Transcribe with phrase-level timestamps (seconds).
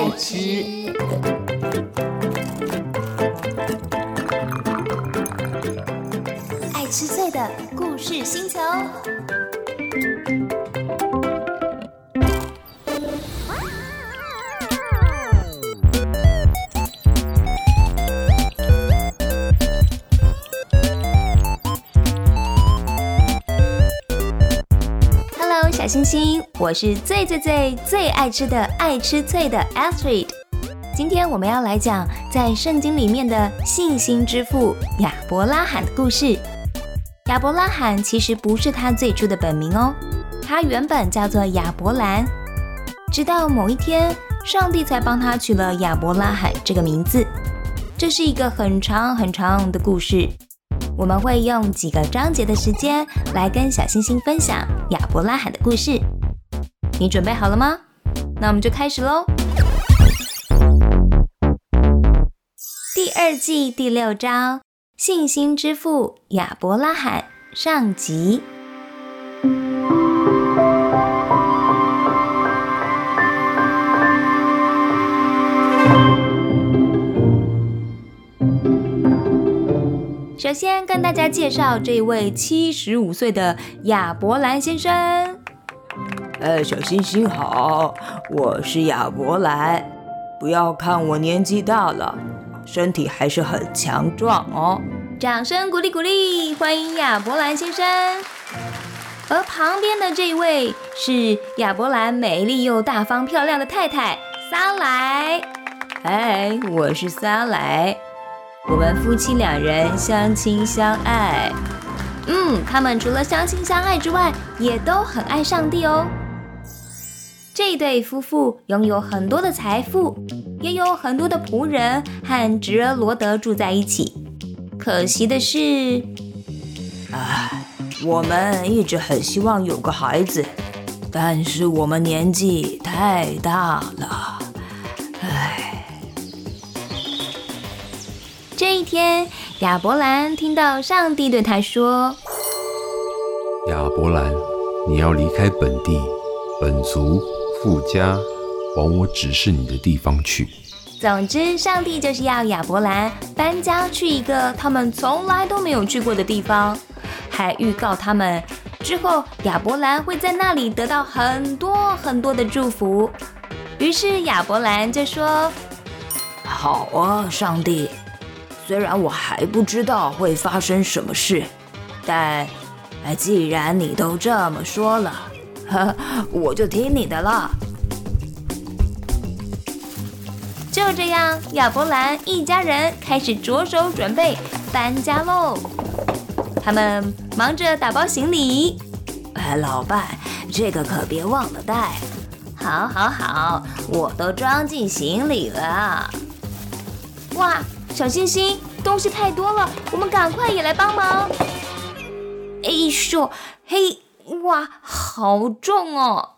[0.00, 0.36] 爱吃，
[6.72, 8.58] 爱吃脆的故事星球。
[25.90, 30.28] 星星，我是最最最最爱吃的爱吃脆的 Astrid。
[30.94, 36.38] 今天我们要来讲在圣经里面的信心之父亚伯拉罕的故事。
[37.26, 39.92] 亚伯拉罕其实不是他最初的本名哦，
[40.40, 42.24] 他原本叫做亚伯兰，
[43.12, 44.14] 直到某一天，
[44.44, 47.26] 上帝才帮他取了亚伯拉罕这个名字。
[47.98, 50.28] 这是一个很长很长的故事，
[51.00, 55.98] 我们会用几个章节的时间来跟小星星分享亚伯拉罕的故事。
[56.98, 57.78] 你准备好了吗？
[58.38, 59.24] 那我们就开始喽。
[62.94, 64.60] 第二季第六章：
[64.98, 68.42] 信心之父亚伯拉罕上集。
[80.40, 85.38] 首先跟大家介绍这一位七十五岁的亚伯兰先生。
[86.40, 87.94] 呃，小星星好，
[88.30, 89.84] 我是亚伯兰。
[90.40, 92.16] 不要看我年纪大了，
[92.64, 94.80] 身体还是很强壮哦。
[95.18, 97.84] 掌声鼓励鼓励，欢迎亚伯兰先生。
[99.28, 104.18] 而旁边的这位是亚伯兰美丽又大方漂亮的太太
[104.50, 105.42] 撒莱。
[106.02, 107.94] 嗨，我是撒莱。
[108.68, 111.50] 我们夫妻两人相亲相爱。
[112.26, 116.06] 嗯，他们除了相亲相爱之外，也都很爱上帝哦。
[117.54, 120.16] 这对夫妇拥有很多的财富，
[120.60, 124.12] 也有很多的仆人和侄儿罗德住在一起。
[124.78, 126.02] 可惜的是，
[127.12, 127.64] 唉，
[128.04, 130.44] 我们一直很希望有个孩子，
[131.10, 134.39] 但是我们年纪太大了。
[138.60, 139.26] 这一天，
[139.60, 142.14] 亚伯兰听到上帝对他说
[143.68, 144.34] ：“亚伯兰，
[144.86, 145.98] 你要离开本地、
[146.60, 147.22] 本族、
[147.62, 148.18] 富家，
[148.76, 150.46] 往我指示你的地方去。”
[151.00, 156.78] 总之，上帝就是要亚伯兰搬家去一个他们从来都没有去过的地方，
[157.30, 158.42] 还预告他们
[158.80, 163.10] 之后亚伯兰会在那里得到很多很多的祝福。
[163.78, 165.50] 于是亚伯兰就说
[166.44, 167.88] ：“好啊，上帝，
[168.70, 171.42] 虽然我还不知道会发生什么事，
[172.06, 172.46] 但，
[173.18, 175.12] 既然你都这么说了，
[175.68, 175.92] 呵，
[176.30, 177.50] 我就听你的了。”
[180.70, 184.38] 就这样，亚伯兰一家人开始着手准备
[184.72, 185.58] 搬家喽。
[186.62, 188.78] 他们忙着打包行李。
[189.34, 190.04] 哎，老伴，
[190.52, 191.94] 这个可别忘了带。
[192.54, 196.08] 好，好，好，我都装进行李了。
[197.34, 197.60] 哇，
[197.92, 201.28] 小星星，东西太多了，我们赶快也来帮忙。
[202.62, 203.28] 哎咻，
[203.66, 203.98] 嘿，
[204.42, 206.30] 哇，好重哦！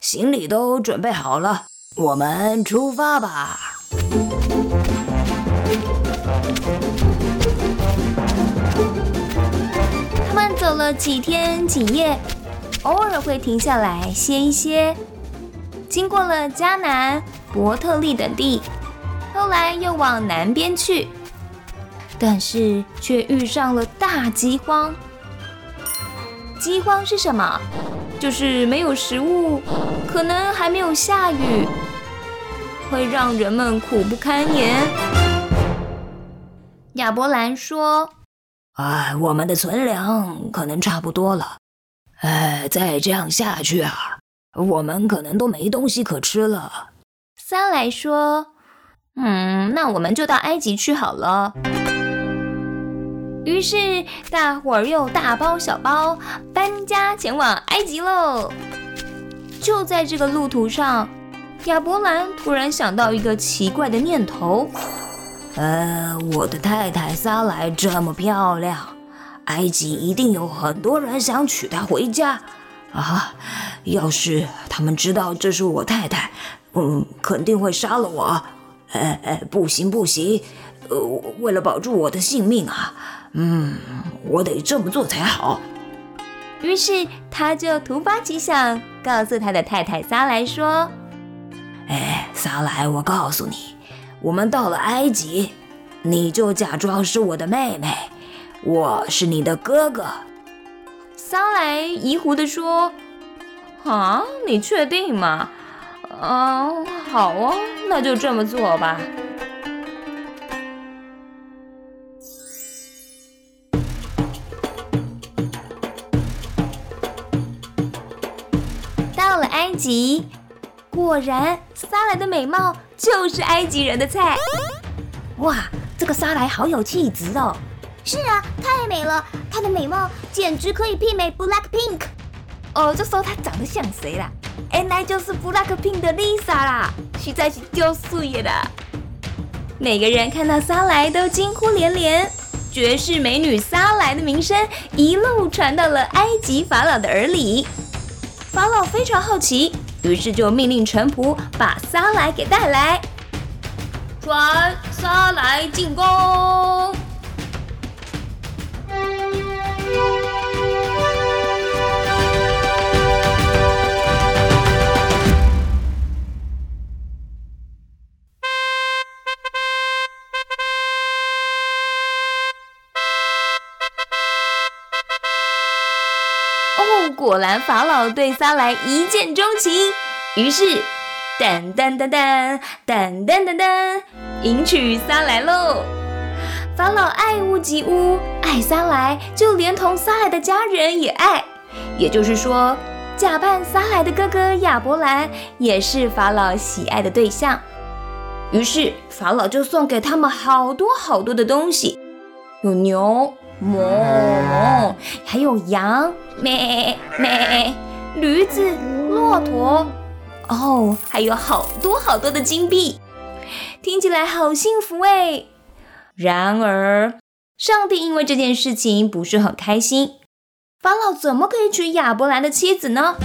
[0.00, 1.66] 行李都准备好了，
[1.96, 3.58] 我们出发吧。
[10.28, 12.18] 他们走了几天几夜，
[12.82, 14.96] 偶尔会停下来歇一歇。
[15.88, 17.22] 经过了迦南、
[17.56, 18.60] 伯特利等地，
[19.32, 21.08] 后来又往南边去，
[22.18, 24.94] 但是却遇上了大饥荒。
[26.60, 27.58] 饥荒是什么？
[28.20, 29.62] 就是没有食物，
[30.06, 31.66] 可能还没有下雨，
[32.90, 34.86] 会让人们苦不堪言。
[36.96, 38.10] 亚伯兰说
[38.76, 41.56] ：“哎，我们的存粮可能差不多了。
[42.20, 44.18] 哎，再这样下去啊，
[44.52, 46.90] 我们可能都没东西可吃了。”
[47.48, 48.48] 撒来说
[49.14, 51.54] ：“嗯，那我们就到埃及去好了。”
[53.46, 56.18] 于是大伙儿又大包小包
[56.52, 58.52] 搬家前往埃及喽。
[59.62, 61.08] 就在这个路途上，
[61.66, 64.68] 亚伯兰突然想到一个奇怪的念头：
[65.54, 68.76] 呃，我的太太撒来这么漂亮，
[69.44, 72.40] 埃及一定有很多人想娶她回家
[72.92, 73.34] 啊！
[73.84, 76.30] 要是他们知道这是我太太，
[76.72, 78.42] 嗯，肯定会杀了我。
[78.92, 80.42] 哎哎，不行不行，
[80.88, 80.98] 呃，
[81.40, 82.94] 为了保住我的性命啊！
[83.32, 83.76] 嗯，
[84.24, 85.60] 我得这么做才好。
[86.62, 90.90] 于是他就突发奇想，告诉他的太太撒莱说
[91.88, 93.76] ：“哎，撒莱，我告诉你，
[94.20, 95.52] 我们到了埃及，
[96.02, 97.94] 你就假装是我的妹妹，
[98.64, 100.06] 我是你的哥哥。”
[101.28, 102.92] 撒来疑惑地说
[103.82, 105.50] ：“啊，你确定吗？
[106.22, 107.52] 嗯，好啊，
[107.88, 108.96] 那就这么做吧。”
[119.16, 120.28] 到了埃及，
[120.90, 124.36] 果然撒莱的美貌就是埃及人的菜。
[125.38, 125.56] 哇，
[125.98, 127.52] 这个撒来好有气质哦！
[128.06, 132.02] 是啊，太美了，她的美貌简直可以媲美 Black Pink。
[132.72, 134.30] 哦，就说她长得像谁啦？
[134.72, 136.88] 原来就是 Black Pink 的 Lisa 啦，
[137.18, 138.70] 实在是丢碎了。
[139.78, 142.30] 每个人看到莎莱都惊呼连连，
[142.70, 144.56] 绝世美女莎莱的名声
[144.94, 147.66] 一路传到了埃及法老的耳里。
[148.52, 153.00] 法老非常好奇，于是就命令臣仆把莎莱给带来，
[154.22, 156.95] 传莎莱进宫。
[177.38, 179.72] 兰，法老对撒莱一见钟情，
[180.36, 180.64] 于是
[181.40, 184.02] 噔噔噔噔噔噔噔噔，
[184.42, 185.82] 迎娶撒莱喽。
[186.76, 191.42] 法老爱屋及乌，爱撒莱，就连同撒莱的家人也爱。
[191.98, 192.76] 也就是说，
[193.16, 195.28] 假扮撒莱的哥哥亚伯兰
[195.58, 197.58] 也是法老喜爱的对象。
[198.52, 201.98] 于是，法老就送给他们好多好多的东西，
[202.62, 203.32] 有牛。
[203.62, 204.94] 哞，
[205.24, 207.74] 还有羊，咩咩，
[208.16, 208.76] 驴子，
[209.08, 209.86] 骆驼，
[210.48, 213.00] 哦，还有好多好多的金币，
[213.80, 215.44] 听起来好幸福哎。
[216.14, 217.14] 然而，
[217.56, 220.16] 上帝因为这件事情不是很开心，
[220.82, 223.16] 法老怎么可以娶亚伯兰的妻子呢？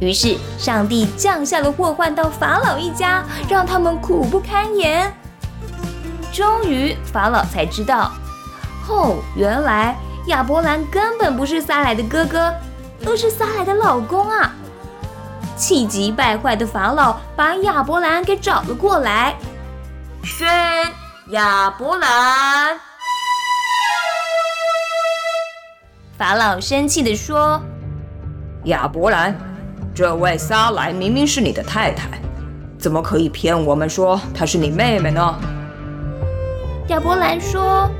[0.00, 5.12] 于是，上帝降下了祸患到法老一家，让他们苦不堪言。
[6.32, 8.12] 终于，法老才知道。
[8.88, 9.94] 哦，原来
[10.26, 12.52] 亚伯兰根本不是撒来的哥哥，
[13.04, 14.54] 而是撒来的老公啊！
[15.56, 19.36] 气急败坏的法老把亚伯兰给找了过来，
[20.22, 20.48] 宣
[21.30, 22.78] 亚伯兰。
[26.16, 27.60] 法老生气地说
[28.64, 29.36] ：“亚伯兰，
[29.94, 32.08] 这位撒来明明是你的太太，
[32.78, 35.38] 怎么可以骗我们说她是你妹妹呢？”
[36.88, 37.90] 亚伯兰说。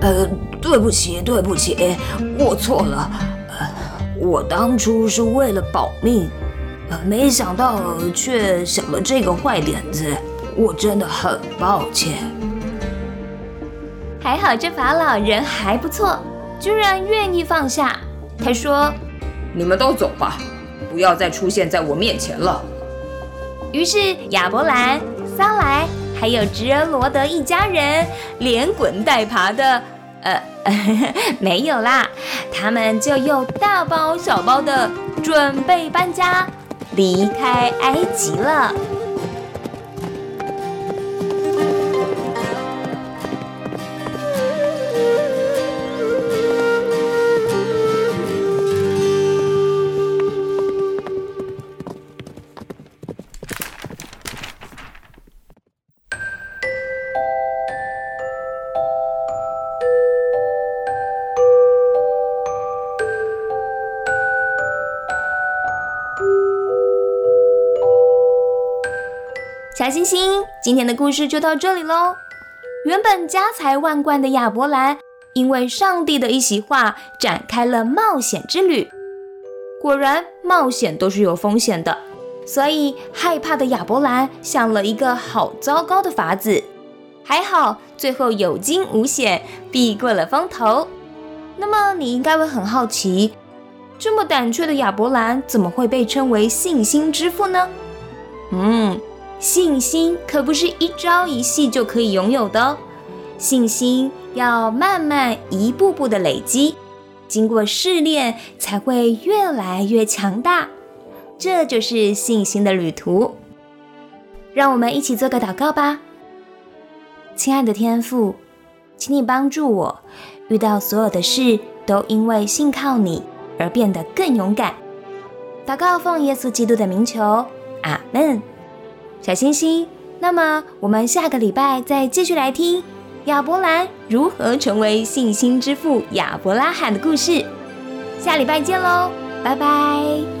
[0.00, 0.28] 呃，
[0.60, 1.96] 对不起，对不起，
[2.38, 3.10] 我错了。
[3.48, 3.68] 呃，
[4.18, 6.28] 我当初是为了保命，
[6.90, 7.80] 呃，没想到
[8.14, 10.04] 却想了这个坏点子，
[10.56, 12.18] 我真的很抱歉。
[14.20, 16.18] 还好这法老人还不错，
[16.60, 17.96] 居然愿意放下。
[18.38, 18.92] 他说
[19.54, 20.36] ：“你们都走吧，
[20.92, 22.62] 不要再出现在我面前了。”
[23.72, 25.00] 于是亚伯兰、
[25.36, 25.86] 撒莱。
[26.18, 28.06] 还有侄儿罗德一家人
[28.38, 29.82] 连滚带爬的，
[30.22, 30.42] 呃，
[31.38, 32.06] 没有啦，
[32.52, 34.90] 他们就又大包小包的
[35.22, 36.46] 准备搬家，
[36.96, 38.72] 离开埃及了。
[69.86, 72.16] 小星星，今天的故事就到这里喽。
[72.86, 74.98] 原本家财万贯的亚伯兰，
[75.32, 78.88] 因为上帝的一席话，展开了冒险之旅。
[79.80, 81.96] 果然，冒险都是有风险的，
[82.44, 86.64] 所以害怕的亚伯兰想了一个好糟糕的法子。
[87.22, 89.40] 还好，最后有惊无险，
[89.70, 90.88] 避过了风头。
[91.58, 93.34] 那么，你应该会很好奇，
[94.00, 97.68] 这么胆怯的亚伯兰，怎么会被称为信心之父呢？
[98.50, 99.00] 嗯。
[99.38, 102.76] 信心可不是一朝一夕就可以拥有的哦，
[103.38, 106.74] 信心要慢慢一步步的累积，
[107.28, 110.68] 经过试炼才会越来越强大。
[111.38, 113.36] 这就是信心的旅途。
[114.54, 116.00] 让我们一起做个祷告吧，
[117.36, 118.34] 亲爱的天父，
[118.96, 120.00] 请你帮助我，
[120.48, 123.22] 遇到所有的事都因为信靠你，
[123.58, 124.74] 而变得更勇敢。
[125.66, 127.44] 祷告奉耶稣基督的名求，
[127.82, 128.40] 阿门。
[129.22, 129.86] 小星星，
[130.20, 132.82] 那么我们下个礼拜再继续来听
[133.24, 137.44] 亚伯兰如何成为信心之父亚伯拉罕的故事。
[138.18, 139.10] 下礼拜见喽，
[139.42, 140.35] 拜拜。